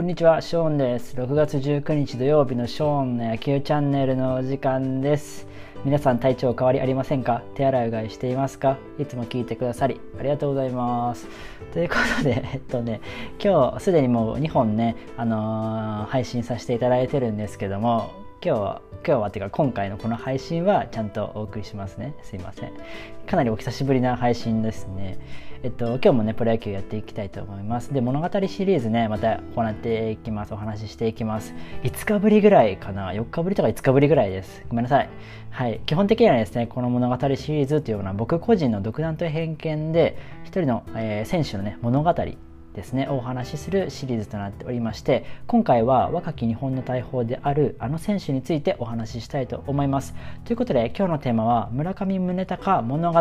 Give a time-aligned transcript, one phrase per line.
[0.00, 1.14] こんにちは、ショーンです。
[1.14, 5.46] 6月19日土曜日のショーンの野球チャンネルのお時間です。
[5.84, 7.42] 皆さん体調変わりありませんか？
[7.54, 8.78] 手洗いうがいしていますか？
[8.98, 11.28] いつも聞いてくださりありがとうございます。
[11.74, 13.02] ということで、 えっとね、
[13.44, 18.08] 今日すでにもう2本ね、あのー、配信させていただいてるんですけども、
[18.42, 22.72] 今日は今日はっていうか今回のこの配信はちゃんとお送りしますねすいません
[23.26, 25.18] かなりお久しぶりな配信ですね
[25.62, 27.92] えっと今日もねプロ野球やっていきたいと思います。
[27.92, 30.54] で物語シリーズねまた行っていきます。
[30.54, 31.54] お話ししていきます。
[31.82, 33.12] 5日ぶりぐらいかな。
[33.12, 34.64] 4日ぶりとか5日ぶりぐらいです。
[34.70, 35.10] ごめんなさい。
[35.50, 35.80] はい。
[35.84, 50.14] 基本的にはですねこの物語シリーズというような僕個人の独断と偏見で一人の、えー、選手のね物語ですねお話しするシリーズとなっておりまして今回は若き日本の大砲であるあの選手についてお話ししたいと思います。
[50.44, 53.20] ということで今日のテーマは村上宗隆物語。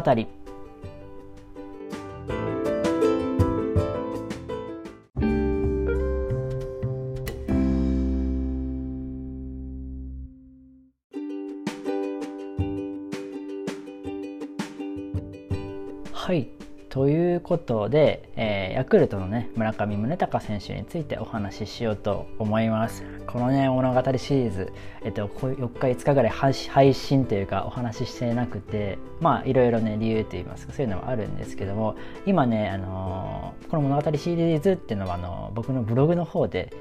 [17.50, 23.04] ことで、えー、ヤクルトのね村上宗隆選手についてお話ししようと思います。
[23.26, 24.72] このね物語シリーズ、
[25.04, 31.96] えっと、4日5日ぐらい配信というかお話ししてなくてまあいろいろね理由といいますかそういうのはあるんですけども
[32.28, 36.72] 今ね、あのー、この物語シリーズっていうのはあの僕のブログの方で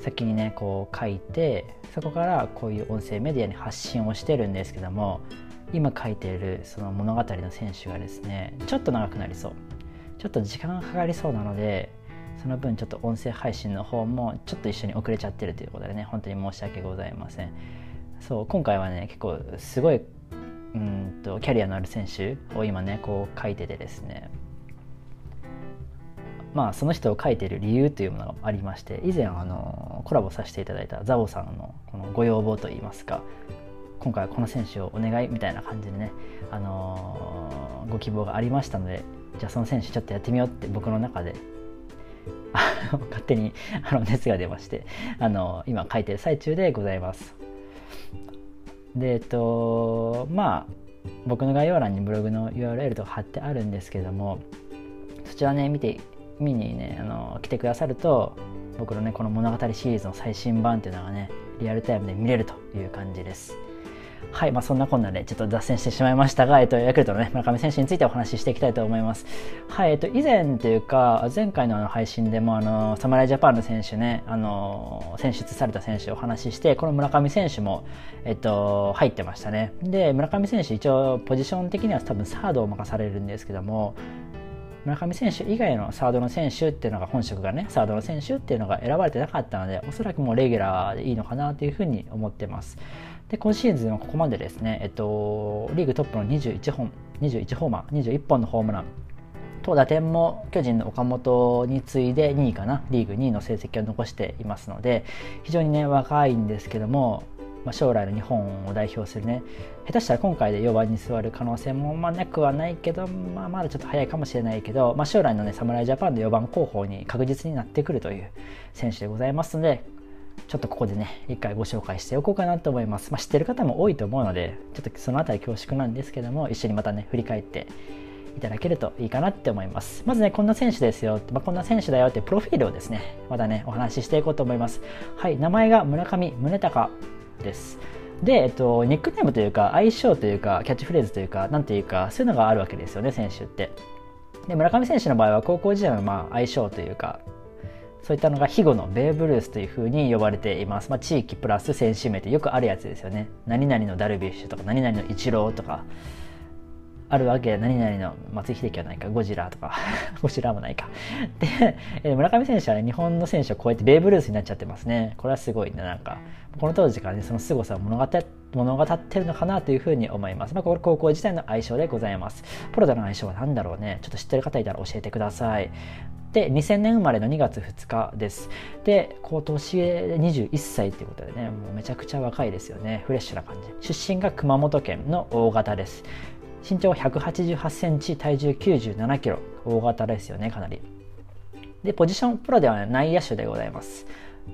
[0.00, 5.20] 先にねこう書いてそこからこういう音声メディアに発信をしてるんですけども
[5.72, 9.75] 今書いているその物語の選手がですねちょっと長くなりそう。
[10.18, 11.90] ちょっと時間がかかりそうなので
[12.42, 17.52] その分ちょっと音声配信の方もちょっと一緒に遅れちゃってるということでね本当に申し訳ございません。
[18.20, 20.00] そう今回はね結構すごい
[20.74, 24.30] うんとキャリアのある選手を今ねこう書いててですね。
[26.54, 33.22] まあその人を書いてる理由というものがありまして以前あのコラボさせていただいたザボさんのこのご要望といいますか
[34.00, 36.12] 今回はこの選手をお願いみたいな感じでね、
[36.50, 39.02] あのー、ご希望がありましたので
[39.38, 41.34] じゃあその選手ちょっとやってみようって僕の中で
[42.92, 43.52] 勝手に
[43.82, 44.86] あの熱が出まして、
[45.18, 47.34] あの、今書いてる最中でございます。
[48.96, 50.72] でえっとまあ
[51.26, 54.40] 僕の概要欄にブログの URL とか貼ってあるんですけども
[55.26, 56.00] そちらね見て
[56.40, 58.36] 見にねあの来てくださると
[58.78, 61.30] 僕のねこの物語シリーズの最新版っていうのがね
[61.60, 63.54] リアルタイムで見れるという感じです。
[64.32, 69.26] はい、まあ、そんなこんなでちょっと脱線してしまいましたが、えっと、ヤクルトのね、村上選手についてお話ししていきたいと思います。
[69.68, 77.86] はい、えっと、以前というか、前回のあの配信でも、あの、侍ジャパンの選手ね、あの、選出された選手をお話しして、この村上選手も、
[78.24, 79.72] えっと、入ってましたね。
[79.82, 83.94] で、村上選手、一応、ポジション的には多分サードを任されるんですけども、
[84.86, 92.78] 村上選手以外のサードの選手っていうのが本職がねサードの選手っていうのが選ばれてなかったのでおそらくもうレギュラーでいいのかなというふうに思ってます
[93.30, 98.84] で今シーズンはここまでですね、えっと、リーグトップの21本21ホーマー21本のホームラン
[99.62, 105.04] と打点も巨人の岡本に次いで2位かなリーグ2位の成績を残していますので
[105.42, 107.24] 非常にね若いんですけども
[107.66, 109.42] まあ、将来の日本を代表するね
[109.86, 118.30] 下手したら今回で4番に座る可能性もまあなくはないけど、まあ、まだちょっと早いかもしれないけど、まあ、将来のね侍ジャパンの4番候補に確実になってくるという
[118.72, 119.82] 選手でございますので
[120.48, 127.66] ちょっとここでね一回ご紹介しておこうかなと思います、まあ、知ってる方も多いと思うのでちょっとその辺り恐縮なんですけども一緒にまたね振り返って
[128.36, 130.02] いただけるといいかなって思います。
[130.06, 134.82] まずね、こんな選手ですよ、まあ、こんな選手だよってプロフィールをですね、またね、お話ししていこうと思います。
[135.16, 136.90] はい、名前が村上宗隆
[137.42, 137.78] です。
[138.22, 143.72] で、えっと、ニックネームというか、相性というか、キャッチフレーズというか、なんていうか、そういうのがあるわけですよね、選手って。
[144.48, 147.20] で、村上選手の場合は、高校時代のまあ相性というか、
[148.06, 150.90] そういったのが、庇護のベーブ・ルースというふうに呼ばれています。
[150.90, 153.28] まあ、地域プラス選手名ってよくあるやつですよね。
[153.48, 155.82] 何々のダルビッシュとか、何々のイチローとか、
[157.08, 157.50] あるわけ。
[157.50, 159.08] で何々の松井秀喜はないか。
[159.08, 159.72] ゴジラとか。
[160.22, 160.88] ゴジラもないか。
[162.04, 165.14] で村上選手は、ね、日本の選手を超えてベーブ・ルースになっちゃってますね。
[165.16, 166.18] これはすごいねなんか。
[166.60, 168.08] この当時からねその凄さを物語
[168.54, 172.44] 物語ってるのかなというふうに思います、まあ、これ高校時代の相性でございます。
[172.70, 173.98] プロとの相性は何だろうね。
[174.02, 175.70] ちょっと知ってる方いたら教えてください。
[176.36, 178.50] で2000年生まれの2月2日です
[178.84, 186.04] で今年21歳ということでねもうめちゃくちゃ若いですよねフレッシュな感じ出身が熊本県の大型です
[186.68, 189.38] 身長188センチ、体重97キロ。
[189.64, 190.80] 大型ですよね、かなり。
[191.84, 194.04] で、ポジション、プロでは内野手でございます。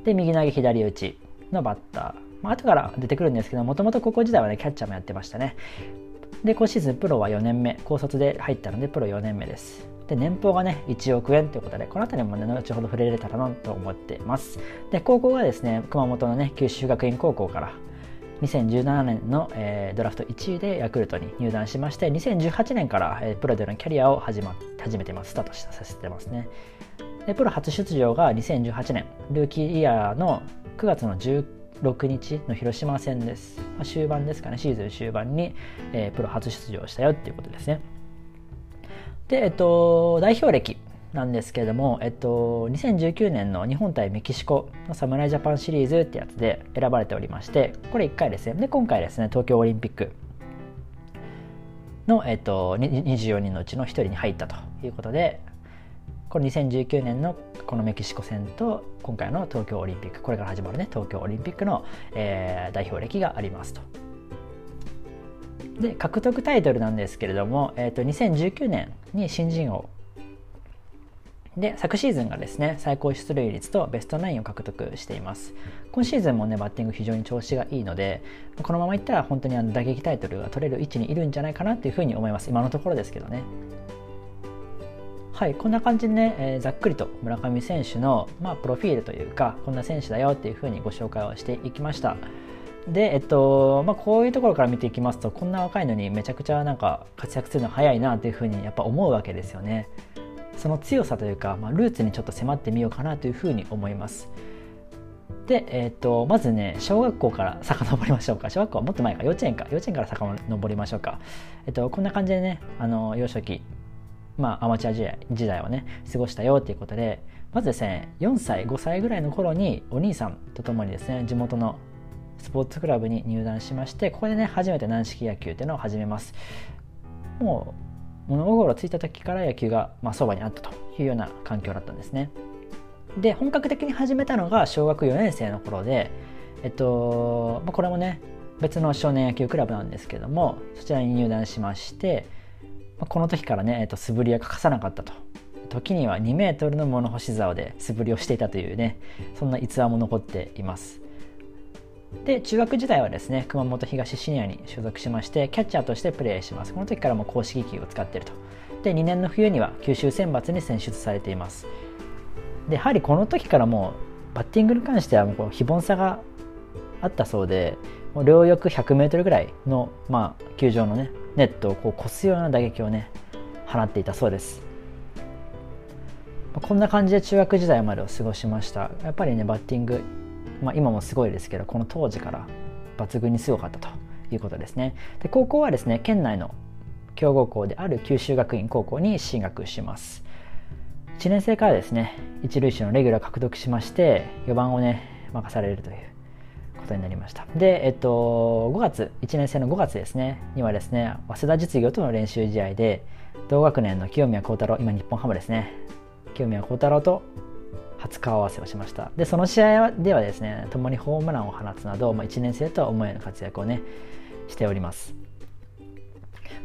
[0.04, 1.18] で、右投げ左打ち
[1.50, 2.14] のバッター。
[2.42, 5.56] まあ、後から出てくるんですけど、もともと高校時代はね、キャッチャーもやってましたね。
[6.44, 9.91] で、今シーズンプロは4年目、高卒で入ったので、プロ4年目です。
[10.08, 14.58] で年俸がね1億円ということでこの辺りもね後ほど触れられたらなと思っています。
[14.90, 17.72] で高校はですね熊本のね九州学院高校から
[18.42, 25.30] 2017年の、えー、ドラフト1位でヤクルトに入団しまして2018年から、えー、プロでのキャリアを始,、ま、始めてます。
[25.30, 26.48] スタートさせてますね。
[27.26, 30.42] でプロ初出場が2018年ルーキーイヤーの
[30.76, 34.58] 9月の16日の広島戦です、まあ、終盤ですかね。
[34.58, 35.54] シーズン終盤に、
[35.92, 37.80] えー、プロ初出場したよっていうことですね。
[39.32, 40.76] で、えっと、代表歴
[41.14, 50.12] なんですけれども、えっと、2019年の日本対メキシコの侍ジャパンシリーズってやつで選ばれておりましてこれ1回ですねで今回ですね東京オリンピック
[52.06, 55.40] の、えっと、24人のうちの1人に入ったということで
[56.28, 57.34] この2019年の
[57.66, 64.11] このメキシコ戦と今回の東京オリンピックこれから始まるね東京オリンピックの、えー、代表歴がありますと。
[65.82, 69.88] で獲得タイトルなんですけれども、えーと、2019年に新人王。
[71.54, 75.52] で昨シーズンがですね最高出塁率とベストナインを獲得しています。
[75.90, 78.22] 今シーズンもねバッティング非常に調子がいいので
[78.62, 82.48] このままいったら本当にあの打撃タイトルが取れる位置にいるんじゃないかなっていうふうに思います。
[82.48, 83.42] 今のところですけどね。
[85.34, 92.16] はいこんな感じでね、えー、ざっくりと村上選手の、まあ、プロフィールというかこんな選手だよっていうふうにご紹介をしていきました。
[92.88, 99.88] でえっとまあ、こういうところから見ていきますとこんな若いのにめちゃくちゃなんか活躍するの早いなというふうにやっぱ思うわけですよね。
[100.56, 104.28] その強さというか、まあ、ルーツにちょっと迫ってみようかなというふうに思います。
[105.46, 108.50] で、えっとまずね小学校から遡りましょうか。
[108.50, 109.22] 小学校はもっと前か。
[109.22, 109.66] 幼稚園か。
[109.70, 111.20] 幼稚園から遡りましょうか、
[111.66, 113.62] えっと、こんな感じでねあの幼少期
[114.38, 121.78] まあ、アマチュア時代時代をね過ごしたよっていうことでまずですね4歳5歳ぐらいの頃にお兄さんと共にですね地元の
[122.42, 126.34] スポーツクラブに入団しましてここでね初めて軟式野球っていうのを始めます。
[127.40, 127.74] も
[128.28, 132.30] う物心ついた時から野球がまあそばにあったというような環境だったんですね。
[133.18, 136.10] で本格的に始めたのが小学4年生の頃で
[136.62, 138.20] えっと、まあ、これもね
[138.60, 142.26] 別の少年野球クラブなんですけどもそちらに入団しまして
[142.98, 145.12] まあこの時からね、えっと、素振りは欠かさなかったと。
[145.68, 148.98] 時には2メートルの物干し竿で素振りをしていたというね
[149.38, 151.01] そんな逸話も残っています。
[152.24, 156.72] で中学時代はですね熊本東シニアに所属しましてキャッチャーとしてプレーします。
[156.72, 158.32] この時からも公式球を使っていると。
[158.82, 161.66] で2年の冬には九州選抜に選出されています。
[162.68, 163.94] でやはりこの時からも
[164.32, 166.20] うバッティングに関してはもうこう非凡さが
[167.00, 167.76] あったそうで
[168.14, 173.10] もう両翼 100m ぐらいの、まあ、球場のねネットをこう越すような打撃をね
[173.66, 174.62] 放っていたそうです。
[176.60, 178.90] こんな感じで中学時代までを過ごしました。
[179.02, 180.02] やっぱりねバッティング、
[180.62, 182.46] まあ、今もすごいですけどこの当時から
[182.96, 183.88] 抜群にすごかったと
[184.30, 184.94] いうことですね。
[185.20, 186.54] で高校はですね県内の
[187.14, 190.24] 強豪校である九州学院高校に進学します。
[191.18, 195.96] 1年生からですね一塁手のレギュラー獲得しまして4番をね任されるという
[196.80, 197.46] ことになりました。
[197.56, 203.04] で、えっと、5月1年生の5月ですねにはですね早稲田実業との練習試合で
[203.48, 205.72] 同学年の清宮幸太郎今日本ハムですね
[206.34, 207.22] 清宮幸太郎と
[208.02, 213.80] 初顔合わせをしましたでその試合ではですね共にホームランを放つなど、まあ、1年生とは思えない活躍をね
[214.48, 215.14] しております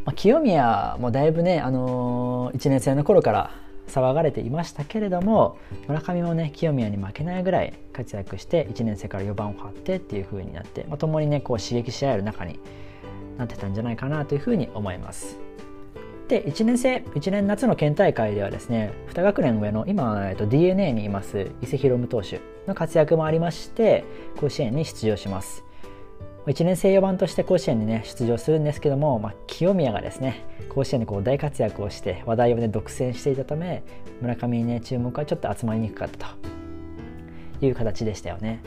[0.05, 3.51] まあ、清宮もだいぶね、あのー、1年生の頃から
[3.87, 5.57] 騒がれていましたけれども
[5.89, 12.57] 村上もね清宮に負けないぐらい活躍して1年生から4番を張ってっていう風になって、まあ、共にねこう刺激し合える中に
[13.37, 15.46] なってたんじゃないかなというふうに思います。
[16.27, 24.03] で1年生1年夏の県大会ではですね2学年上の今、えっと、d n a にいます伊勢博夢投手の活躍もありまして
[24.37, 25.63] 甲子園に出場します
[26.45, 33.83] 1年生4番として甲子園にね出場するんですけども、まあ、清宮がですね甲子園でこう大活躍をして話題をね独占していたため
[34.21, 36.35] 村上にね注目はちょっと集まりにくかった
[37.59, 38.61] という形でしたよね。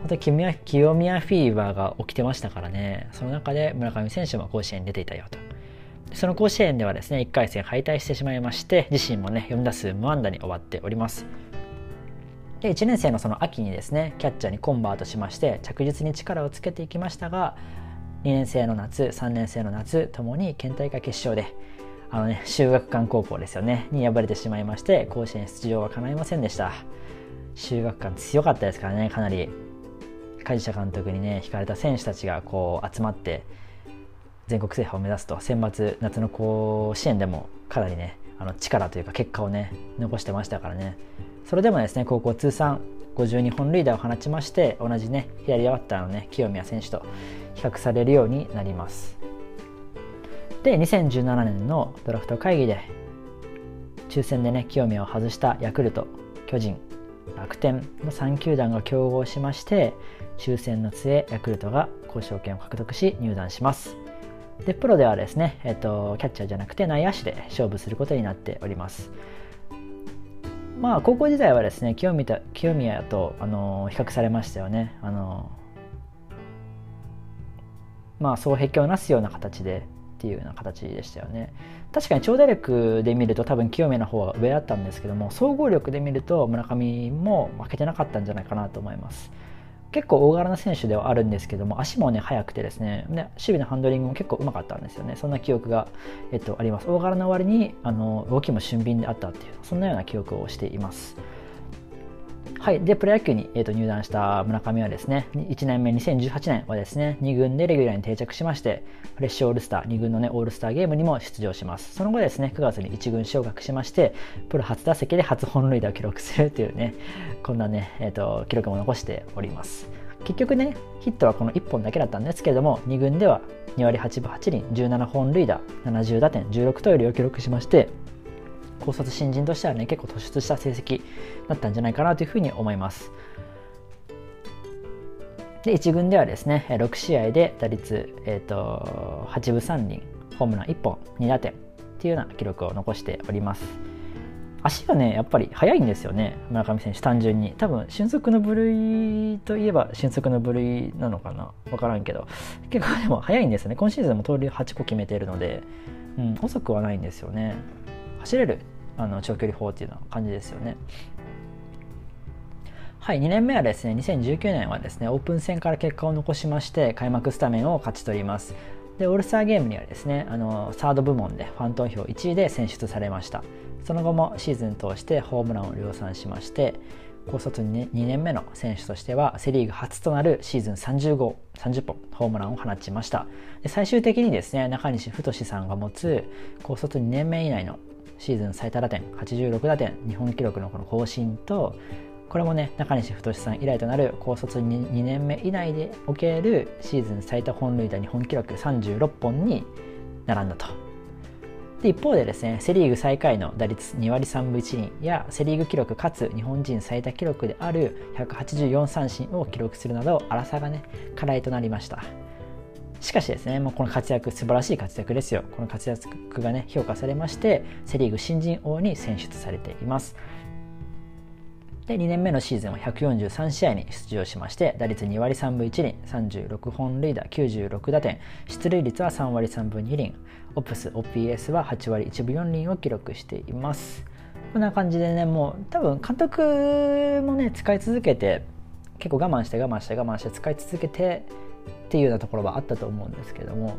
[0.00, 5.49] 本当に清宮清宮フィーバーが起きてましたからねその中で村上選手も甲子園に出ていたよと。
[6.12, 11.26] その甲子園ではですね1回戦敗退してしまいまして自身もね4打数無安打に終わっております。
[12.60, 17.56] で1年生のその秋にですねキャッチャーにコンバートしまして着実に力をつけていきましたが
[18.24, 21.54] 2年生の夏3年生の夏ともに県大会決勝で
[22.10, 26.72] あのね修学館高校ですよねに敗れてしまいまして甲子園出場は叶いませんでした
[27.54, 29.48] 修学館強かったですからねかなり
[30.44, 33.44] 梶社監督にね引かれた選手たちがこう集まって
[34.50, 40.98] 全国制覇を目指すと選抜夏の甲子園でもかなりねあの力というか結果をね残してましたからね。
[41.46, 42.80] それでもですね高校通算
[43.14, 47.06] 52本塁打を放ちまして同じね左バッターのね清宮選手と
[47.54, 49.16] 比較されるようになります。
[50.64, 52.80] で2017年のドラフト会議で
[54.08, 56.08] 抽選でね清宮を外したヤクルト
[56.48, 56.76] 巨人
[57.36, 59.94] 楽天の3球団が競合しまして
[60.38, 64.09] 抽選の末ヤクルトが交渉権を獲得し入団します。
[64.66, 69.10] でプロではですね、えっと、キャッチャーじゃなくて内野手で勝負することになっております。
[70.80, 75.50] まあ高校時代はですね清宮清宮と、あの比較されましたよね、あの
[78.18, 79.86] まあ双璧をなすような形で
[80.16, 81.52] っていうような形でしたよね。
[81.92, 89.30] 確かに長打力で見ると多分清宮の方が上だったんですけども総合力で見ると村上も負けてなかったんじゃないかなと思います。
[89.92, 95.16] 結構大柄な選手ではあるんですけども足もね速くてですねね守備のハンドリングも結構うまかったんですよね。
[95.16, 95.88] そんな記憶が、
[96.32, 96.88] えっと、あります。
[96.88, 101.16] 大柄な割にあの動きも俊敏であったっていうそんなような記憶をしています。
[102.58, 111.94] はい、でプロ野球に、えーと、入団した村上はですね1年目2018年はですね2軍でレギュラーに定着しましてフレッシュオールスター2軍の、ね、オールスターゲームにも出場します。
[111.94, 114.14] その後ですね9月に1軍昇格しまして
[114.48, 116.94] プロ初打席で初本塁打を記録するというね
[117.42, 119.88] こんなね、えーと、記録も残しております。
[120.24, 123.40] 結局ねヒットはこの1本だけだったんですけれども2軍では
[123.76, 127.88] 2割8分8厘17本塁打70打点16盗塁を記録しまして
[128.80, 131.02] 高卒新人としてはね結構突出した成績
[131.48, 133.10] だったんじゃないかなというふうに思います。
[135.62, 140.02] で1軍ではですね6試合で打率、えーと、8分3厘
[140.38, 141.54] ホームラン1本2打点っ
[141.98, 143.62] ていうような記録を残しております。
[144.62, 147.52] 足がねやっぱり速いんですよね村上選手単純に。
[147.56, 152.26] 多分俊足の部類といえば俊足の部類なのかな分からんけど。
[152.70, 153.76] 結構でも速いんですよね。
[153.76, 155.62] 今シーズンも盗塁8個決めているので、
[156.18, 157.54] うん、遅くはないんですよね。
[158.20, 158.58] 走れる
[158.96, 160.76] あの長距離砲っていうような感じですよね。
[162.98, 168.54] はい、2年目はですね、2019年はですね、オープン戦から結果を残しまして、開幕スタメンを勝ち取ります。
[168.98, 173.42] で、オールスターゲームにはですね、あのサード部門でファン投票1位で選出されました。
[173.84, 176.74] その後もシーズン通してホームランを量産しまして、
[177.30, 183.26] 高卒 2, 2年目の選手としてはセ・リーグ初となるシーズン30号30本ホームランを放ちました
[183.62, 186.24] で最終的にですね中西太さんが持つ
[186.62, 187.78] 高卒2年目以内の
[188.20, 191.74] シーズン最多打点86打点日本記録のこの更新と
[192.28, 199.64] これもね中西太さん以来となる高卒 2, 2年目以内でおけるシーズン最多本塁打日本記録36本に
[200.26, 200.66] 並んだと。
[201.82, 210.84] で一方でですねセ・リーグ最下位の打率2割3分1厘やセ・リーグ記録かつ日本人最多記録である184三振を記録するなど荒さがね
[211.16, 212.04] 課題となりました。
[213.00, 215.42] しかしですね、もうこの活躍、素晴らしい活躍ですよ。
[215.56, 220.14] この活躍がね、評価されまして、セ・リーグ新人王に選出されています。
[221.86, 230.14] で、2年目のシーズンは143試合に出場しまして、打率2割3分1厘、36本塁打、96打点、出塁率は3割3分2厘、
[230.54, 234.04] オプス、OPS は8割1分4厘を記録しています。
[234.52, 238.42] こんな感じでね、もう多分監督もね、使い続けて、
[238.98, 241.24] 結構我慢して我慢して我慢して使い続けて、
[241.90, 243.76] っていうようなところはあったと思うんですけども、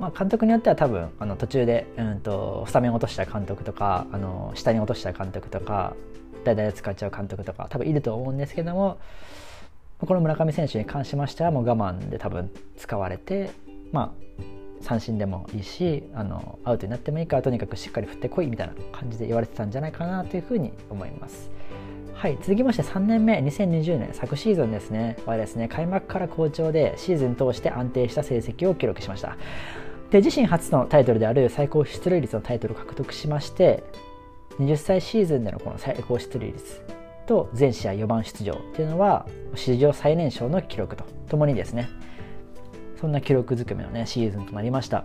[0.00, 5.94] まあ、監督によっては多分あの途中で、うんと、スタメン落とした監督とかあの下に落とした監督とか
[6.42, 8.98] 代々使っちゃう監督とか多分いると思うんですけども
[10.00, 13.52] この村上選手に関しましてはもう我慢で多分使われて
[13.92, 21.50] まあ三振でもいいしあのアウトになってもいいからとにかくしっかり振ってこいみたいな感じで言われてたんじゃないかなというふうに思います。
[22.16, 29.36] はい、続きまして3年目、2020年、昨シーズンですね、はですね、開幕から好調で、シーズン通して安定した成績を記録しました。
[30.10, 33.84] で、自身初のタイトルである最高出塁率のタイトルを獲得しまして、
[34.58, 36.80] 20歳シーズンでのこの最高出塁率
[37.26, 41.90] と全試合4番出場っていうのは、史上最年少の記録とともにですね、
[42.98, 45.04] そんな記録づくめのね、シーズンとなりました。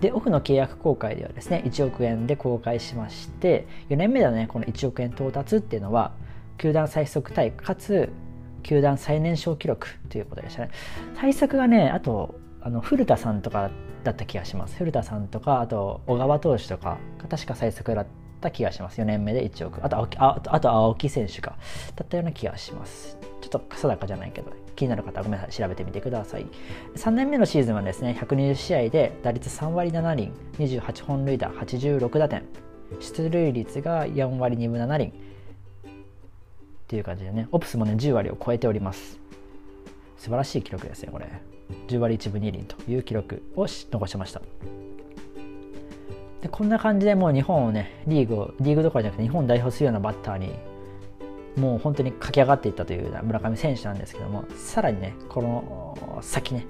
[0.00, 6.12] で、オフの契約公開ではですね、1億円で公開しまして、4年目ではね、この1億円到達っていうのは、
[6.58, 8.10] 球団最速タイかつ、
[8.62, 10.70] 球団最年少記録ということでしたね。
[11.18, 13.70] 最速がね、あと、あの古田さんとか
[14.04, 14.76] だった気がします。
[14.76, 18.06] 古田さんとか、あと小川投手とか確か最速だっ
[18.40, 19.00] た気がします。
[19.00, 19.84] 4年目で1億。
[19.84, 21.56] あと青木あと青木選手が
[21.96, 23.18] だったような気がします。
[23.40, 26.46] ちょっと定かじゃないけど、ね気になる方はごめんなさい、調べてみてください。
[26.96, 32.44] 3年目のシーズンはですね、120試合で打率3割7厘、28本塁打、86打点、
[32.98, 35.12] 出塁率が4割2分7厘っ
[36.88, 39.20] ていう感じでね、オプスもね、10割を超えております。
[40.16, 41.26] 素晴らしい記録ですね、これ。
[41.88, 44.40] 10割1分2厘という記録を残しました。
[46.40, 50.54] でこんな感じでもう日本をね、リーグを、リーグどころじゃなくて日本を代表するようなバッターに
[51.56, 56.66] もう本当に駆け上がっていったという村上選手なんですけどもさらにねこの先ね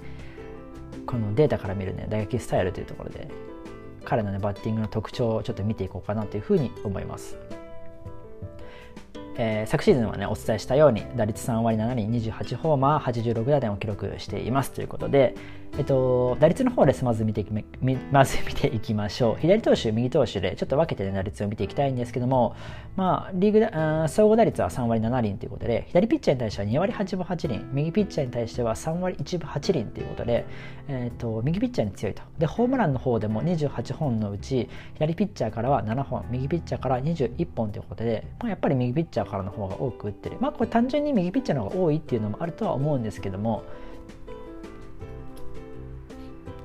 [1.05, 3.29] このデータから見るね打撃スタイルというところで
[4.03, 7.37] 彼の、ね、バッティングの特徴をちょっと見ていこうかなというふうに思います。
[9.37, 15.35] えー、昨シーズンはねお伝えしたように打率3割7厘28ホーマー86打点を記録していますということで、
[15.77, 17.45] えっと、打率の方ですまず見て
[18.11, 19.35] まず見ていきましょう。
[19.39, 22.55] 左投手右投手でちょっと分けて、打率を見ていきたいんですけども、
[22.97, 30.45] まあ、リーグあ総合打率は3割7厘ということで左ピッチャーに対しては2割8分8厘右ピッチャーに対しては3割1分8厘ということで、
[30.89, 32.21] えっと、右ピッチャーに強いと。
[32.37, 40.37] でホームランの方でも28本のうち左ピッチャーからは7本右ピッチャーから21本ということで、まあ、やっぱり右ピッチャーからの方が多く打ってる。
[40.41, 43.63] まあこれ単純に右ピッチャーの方が多いっていうのもあるとは思うんですけども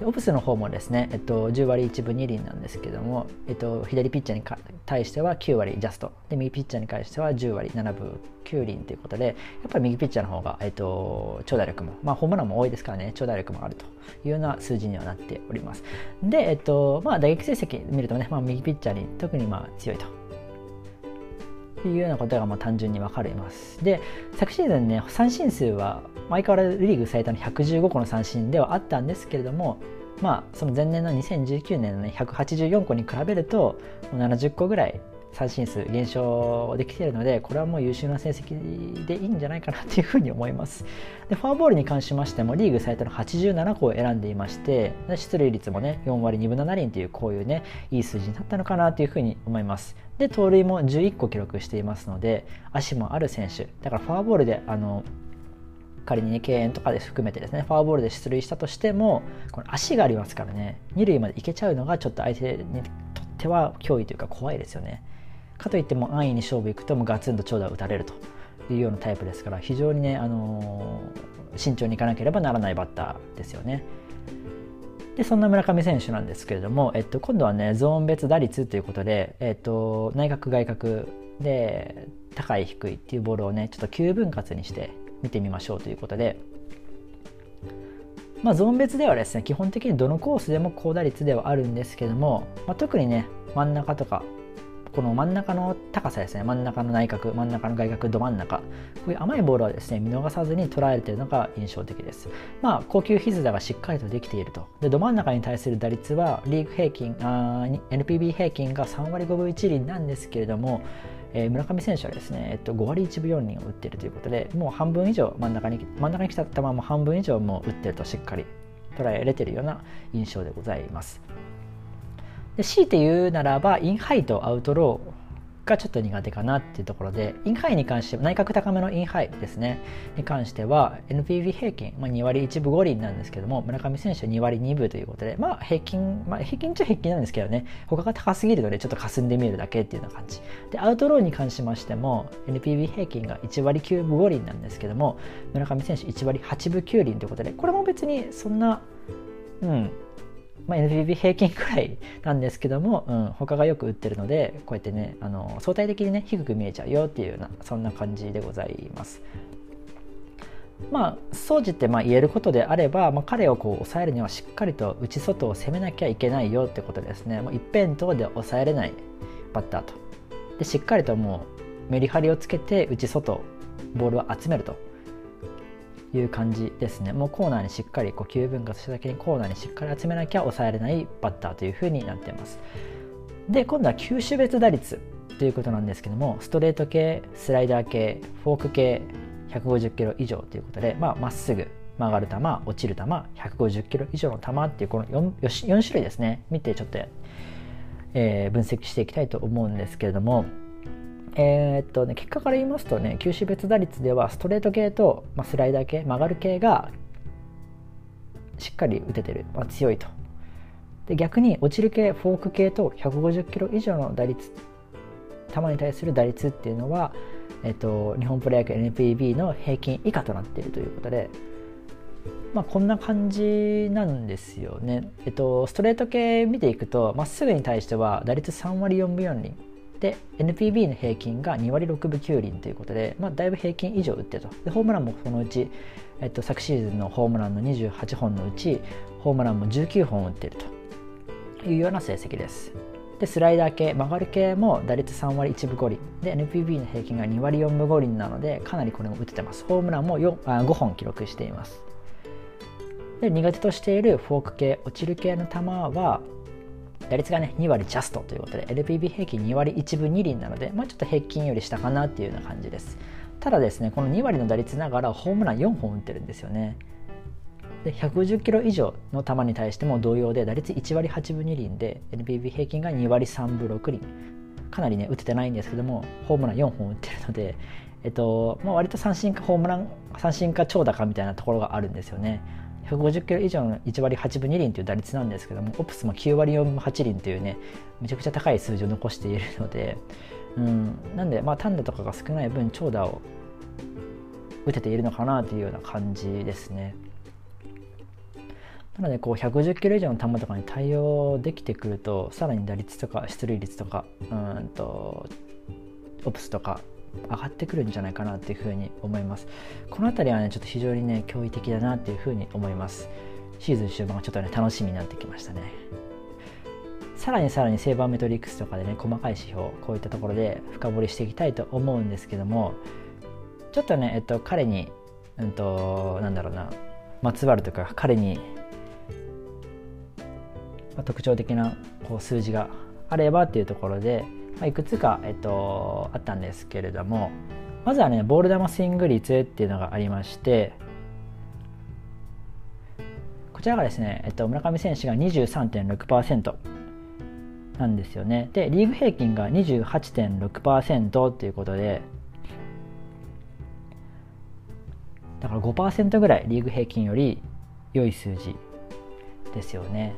[0.04, 9.34] オプスの方もですね、えっと、10割1分2厘なんですけども、えっと、左ピッチャーに対しては9割ジャストで右ピッチャーに対しては10割7分9厘ということでやっ
[9.70, 13.86] ぱり右ピッチャーの方が、えっと、長打力も、まあ、ホームランも多いですからね長打力もあると
[14.24, 15.82] いうような数字にはなっております
[16.22, 20.15] で、えっとまあ、打撃成績見るとね、まあ、右ピッチャーに特にまあ強いと
[21.84, 23.82] いうようなことがまあ単純に分かれます。
[23.84, 24.00] で、
[24.34, 29.78] 昨シーズンね、三振数は相変わらずリーグ最多の115個の三振ではあったんですけれども、
[30.20, 33.78] まあ、その前年の2019年の、ね、184個に比べると
[34.14, 35.00] 70個ぐらい
[35.32, 40.84] 三振数減少できているのでこれはもう優秀な成績でいいんじゃないかなというふうに思います。
[41.28, 49.96] でフォアボールに関しましてもリーグ最多の87個を選んでいまして出塁率もね4割2分7厘というこういうねいい数字になったのかなというふうに思います。
[50.18, 53.68] で盗塁も11個記録していますので足もある選手。
[53.82, 55.04] だからフォアボールであの
[56.06, 65.02] 仮にね敬遠とかで含めてですねフォアボールで出塁したとしてもこの足がありますからね二塁まで行けちゃうのがちょっと相手にとっては脅威というか怖いですよね。
[65.58, 68.14] かといっても安易に勝負いくともガツンと長打を打たれると
[68.72, 73.84] いうようなタイプですから非常にね、あのー、慎重にいかなければならないバッターですよね。
[75.16, 81.06] でそんな村上選手なんですけれども、えっと、今度はねゾーン別打率ということで、えっと、内角外角
[81.40, 84.90] で高い低いっていうボールをねちょっと9分割にして
[85.22, 86.38] 見てみましょうということで、
[88.42, 94.22] まあ、ゾーン別ではですね基本的にどのコースでも高打率ではあるんですけども、まあ、特にね真ん中とか
[94.96, 96.42] この真ん中の高さですね。
[96.42, 98.56] 真ん中の内角真ん中の外角ど真ん中。
[98.56, 98.62] こ
[99.08, 102.30] ういう甘いボールはですね見逃さずに捉えているのが印象的です。
[102.62, 104.66] まあ高級ヒズダがしっかりとできていると。
[104.80, 110.80] でど真ん中に対する打率はリーグ平均あ NPB 平均が3割5分1厘なんですけれども
[111.34, 118.46] えー、村上選手はですね、えっと、5割1分4厘を打っているということでもう半分以上真ん中に真ん中に来た球も半分以上も打ってるとしっかり
[118.96, 119.82] 捉えれてるような
[120.14, 121.20] 印象でございます。
[122.56, 125.26] で強いて言うならばインハイとアウトロー
[125.66, 129.80] がちょっと苦手かなっていうところでインハイに関しては内角高めのインハイですね。
[130.16, 137.66] に関しては NPB 平均、まあ、2割1分5厘なんですけども村上選手は2割2分ということでまあ平均、まあ、平均っちゃ平均なんですけどね。
[137.88, 140.40] 他が高すぎるのでちょっと霞んで見えるだけっていうような感じ。
[140.70, 145.18] でアウトローに関しましても NPB 平均が1割9分5厘なんですけども
[145.52, 148.80] 村上選手1割8分9厘ということでこれも別にそんな
[149.62, 149.90] うん
[150.66, 159.22] まあ、NPB 平均くらいなんですけども、うん、他がよく売ってるのでこうやってねあの相対的にね低く見えちゃうよっていうようなそんな感じでございます。
[160.90, 167.40] まあ、総じてまあ言えることであれば、まあ、彼をこう抑えるにはしっかりと内外を攻めなきゃいけないよってことですね。
[167.40, 168.92] もう一辺倒で抑えれない
[169.54, 169.94] バッターと。
[170.58, 171.46] でしっかりとも
[171.88, 173.42] うメリハリをつけて内外
[173.94, 174.76] ボールを集めると
[176.14, 177.12] いう感じですね。
[177.12, 182.58] もうコーナーにしっかりこう9分割しただけにコーナーにしっかり集めなきゃ抑えれないバッターというふうになっています。
[183.48, 185.00] で今度は球種別打率
[185.38, 189.02] ということなんですけどもストレート系スライダー系フォーク系
[189.50, 196.44] 150キロ以上ということでまあ、っすぐ曲がる球落ちる球150キロ以上の球っていうこの 4, 4種類ですね。
[196.50, 196.98] 見てちょっと、
[198.14, 200.44] えー、分析していきたいと思うんですけれども
[201.38, 206.90] えー、っとね、結果から言いますとね球種別打率ではストレート系と、まあ、スライダー系曲がる系が
[208.58, 210.06] しっかり打ててる、まあ、強いと。
[211.06, 214.50] で逆に落ちる系フォーク系と150キロ以上の打率
[215.54, 217.12] 球に対する打率っていうのは、
[217.62, 221.30] えっと、日本プロ野球 NPB の平均以下となっているということで、
[222.54, 229.65] まあ、こんな感じなんですよね、えっと、ストレート系見ていくとまっすぐに対しては打率3割4分4厘。
[230.00, 234.48] で NPB の平均が2割6分9厘ということで、まあ、だいぶ平均以上打ってと。
[234.64, 235.70] でホームランもそのうち、
[236.20, 238.80] えっと、昨シーズンのホームランの28本のうち
[239.20, 240.56] ホームランも19本打っている
[241.60, 242.72] というような成績です。
[243.18, 245.98] でスライダー系曲がる系も打率3割1分5厘。
[246.22, 249.64] で NPB の平均が2割4分5厘なのでかなりこれも打ててます。
[249.66, 251.82] ホームランも4あ5本記録しています。
[253.20, 256.20] で苦手としているフォーク系落ちる系の球は
[257.08, 262.98] 打率がね2割ジャストということで LPB 平均2割1分2厘なので、まあ、ちょっと平均より下かなっていうような感じです。
[263.40, 266.76] ただですねこの2割の打率ながらホームラン4本打ってるんですよね。
[267.84, 274.00] で150キロ以上の球に対しても同様で打率1割8分2厘で NPB 平均が2割3分6厘
[274.72, 277.54] かなりね打ててないんですけどもホームラン4本打ってるので、
[278.02, 282.42] えっとまあ、割と三振かホームラン三振か長打かみたいなところがあるんですよね。
[282.86, 287.56] 150キロ以上の1割8分2厘という打率なんですけどもオプスも9割4分8厘というね
[288.00, 289.96] めちゃくちゃ高い数字を残しているので、
[290.56, 293.20] うん、なんでまあ単打とかが少ない分長打を
[294.64, 296.96] 打てているのかなというような感じですね。
[298.98, 305.26] なのでこう110キロ以上の球とかに対応できてくるとさらに打率とか出塁率とかうんと
[306.24, 306.80] オプスとか
[307.30, 309.46] 上がってくるんじゃないかなっていうふうに思います。
[309.90, 313.08] この辺りはねちょっと非常にね驚異的だなっていうふうに思います。
[313.58, 315.62] シーズン終盤はちょっとね楽しみになってきましたね。
[317.16, 322.74] さらにさらにセーバーメトリックスとかでね細かい指標こういったところで深掘りしていきたいと思うんですけども
[323.72, 324.92] ちょっとねえっと彼に
[325.38, 326.70] うんとなんだろうな
[327.22, 328.38] まつわるとか彼に
[331.04, 331.76] 特徴的な
[332.08, 332.68] こう数字が
[333.08, 334.24] あればっていうところで、
[334.56, 337.30] まあ、いくつか、えっと、あったんですけれども
[337.84, 340.72] まずはねボール球スイング率っていうのがありまして
[343.52, 346.54] こちらがですね、えっと、村上選手が23.6%
[347.78, 348.48] なんですよね。
[348.52, 352.00] でリーグ平均が28.6%っていうことで
[355.40, 357.42] だから5%ぐらいリーグ平均より
[357.92, 358.56] 良い数字
[359.54, 360.14] ですよね。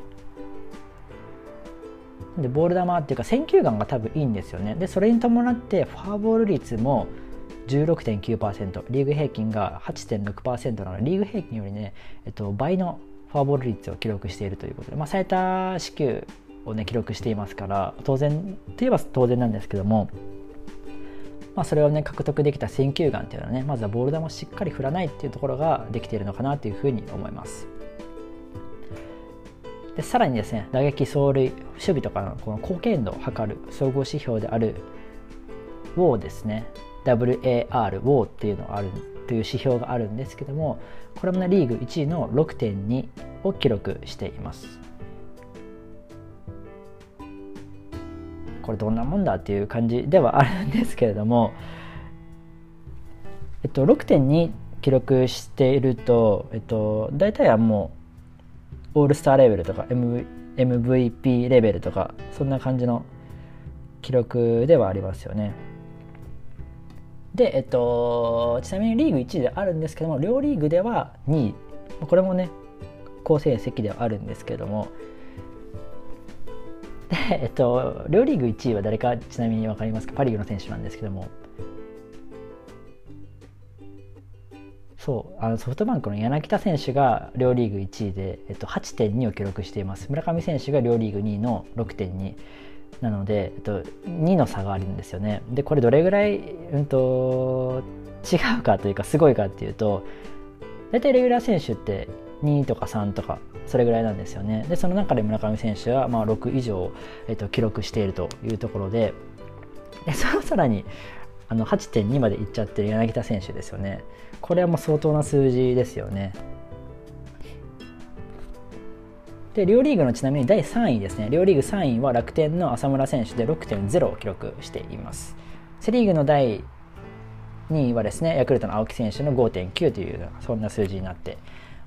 [2.43, 4.75] でボール球っていうか選球眼が多分いいんですよね。
[4.75, 7.07] でそれに伴ってフォアボール率も
[7.69, 11.93] 16.9%リーグ平均が8.6%なのでリーグ平均よりね、
[12.25, 12.99] えっと、倍の
[13.31, 16.27] フォアボール率を記録しているということで、まあ、最多四球
[16.65, 20.09] をね記録していますから当然といえば当然なんですけども、
[21.55, 27.78] まあ、それをね獲得できた選球眼っていうのはねまずはボール球をしっかり振らないっていうところができているのかなというふうに思います。
[29.99, 34.77] でさらにですね打撃走塁守備とかのこの貢献度を測る総合指標である
[35.97, 36.67] WAR ですね。
[37.05, 38.91] WAR WAR っていうのがある
[39.27, 40.79] という指標があるんですけども
[41.17, 43.09] これもねリーグ1位の6.2
[43.43, 44.79] を記録しています。
[48.63, 51.55] これどんなもんだっていう感じではあるんですけれども
[53.65, 57.98] えっと6.2記録していると、えっと、大体はもう
[59.01, 63.05] オールスターレベルとか、MV、MVP レベルとかそんな感じの
[64.03, 65.53] 記録ではありますよね。
[67.35, 71.55] で、えっと、ちなみにリーグ1位であるんですけども両リーグでは2位。
[72.01, 72.51] これもね
[73.25, 74.89] 好成績ではあるんですけども。
[77.09, 80.15] で、えっと、両リーグ1位は誰かちなみに分かりますか？
[80.15, 81.29] パ・リーグの選手なんですけども。
[85.09, 90.09] そうあのソフトバンクの柳田選手が両リーグ1位で、えっと、8.2を記録しています。
[90.11, 92.35] 村上選手が両リーグ2位の6.2
[93.01, 95.41] なので、えっと、2の差があるんですよね。
[95.49, 97.83] でこれどれぐらい、うんと、
[98.31, 100.05] 違うかというかすごいかっていうと
[100.93, 102.07] 大体レギュラー選手って
[102.43, 104.67] 2とか3とかそれぐらいなんですよね。
[104.69, 106.93] でその中で村上選手はまあ6以上、
[107.29, 109.15] えっと、記録しているというところで
[110.05, 110.85] でそのさらに
[111.49, 114.05] あの8.2までいっちゃってる柳田選手ですよね。
[114.41, 116.33] これはもう相当な数字ですよね。
[119.55, 121.29] で両リーグのちなみに第3位ですね。
[121.31, 125.37] 両リーグ3位は楽天の浅村選手で6.0を記録しています。
[125.81, 126.63] セ・リーグの第
[127.71, 131.39] 2位はですねヤクルトの青木選手の5.9というそんな数字になって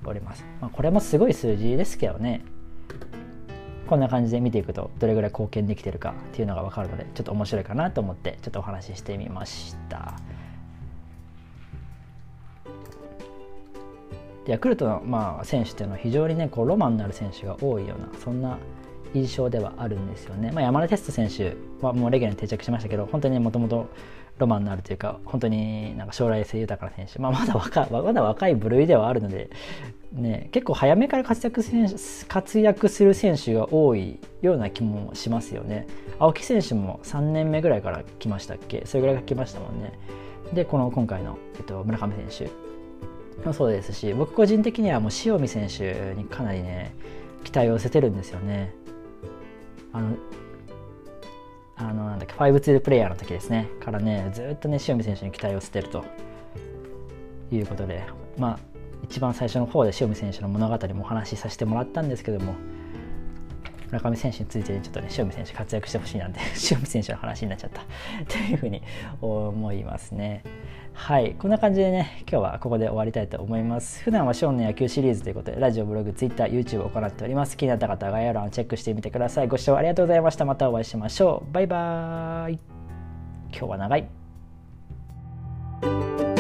[0.06, 2.44] おります、まあ、これもすごい数字ですけどね。
[3.88, 10.16] こんな感じで見ていくとどれぐらい貢献できてるかっていうのが分かるのでちょっと面白いかなと思ってちょっとお話ししてみました。
[14.48, 18.58] ヤクルトの、まあ、選手っていうのは非常にねこうロマンのある選手が多いようなそんな
[19.14, 23.88] 印象ではあるんですよね、まあ、山田哲人選手はもうレギュラーに定着しましたけど本当にもともと
[24.40, 29.50] ロマンのあるというか本当になんか将来性豊かな選手、まあ、まだ若まだ若い部類ではあるので
[30.12, 31.64] ね、結構早めから活躍
[32.28, 35.88] 活躍する選手が多いような気もしますよね。
[36.20, 38.84] 青木選手も3年目ぐらいから来ましたっけ？
[38.86, 39.94] それぐらいが来ましたもんね。
[40.52, 42.71] で、この今回の、えっと、村上選手
[43.46, 46.94] もそうですし、僕個人的にはもう塩見選手にかなりね、
[47.44, 48.74] 期待を寄せてるんですよね。
[49.94, 50.16] あの、
[51.76, 56.04] あのなんだっけ、5-2プレイヤーの時ですね、からね、ずっとね、塩見選手に期待を寄せてると
[57.52, 58.04] いうことで、
[58.38, 58.72] まあ、
[59.04, 62.56] 一番最初の方で塩見選手の物語もお話しさせてもらったんですけども
[63.88, 66.40] 村上選手について、ちょっとね塩見選手活躍してほしいなんて
[66.72, 67.82] 塩見選手の話になっちゃった
[68.32, 68.82] というふうに
[69.20, 70.44] 思いますね。
[70.94, 74.04] はいこんな感じでね今日はここで終わりたいと思います。
[74.04, 77.58] 普段はショーンの野球シリーズということでラジオブログツイッター YouTube を行っております。
[77.58, 79.48] 気になった方は概要欄をチェックしてみてください。
[79.48, 80.46] ご視聴ありがとうございました。
[80.46, 81.54] またお会いしましょう。
[81.54, 82.60] バイバーイ。
[83.52, 86.31] 今日は長い。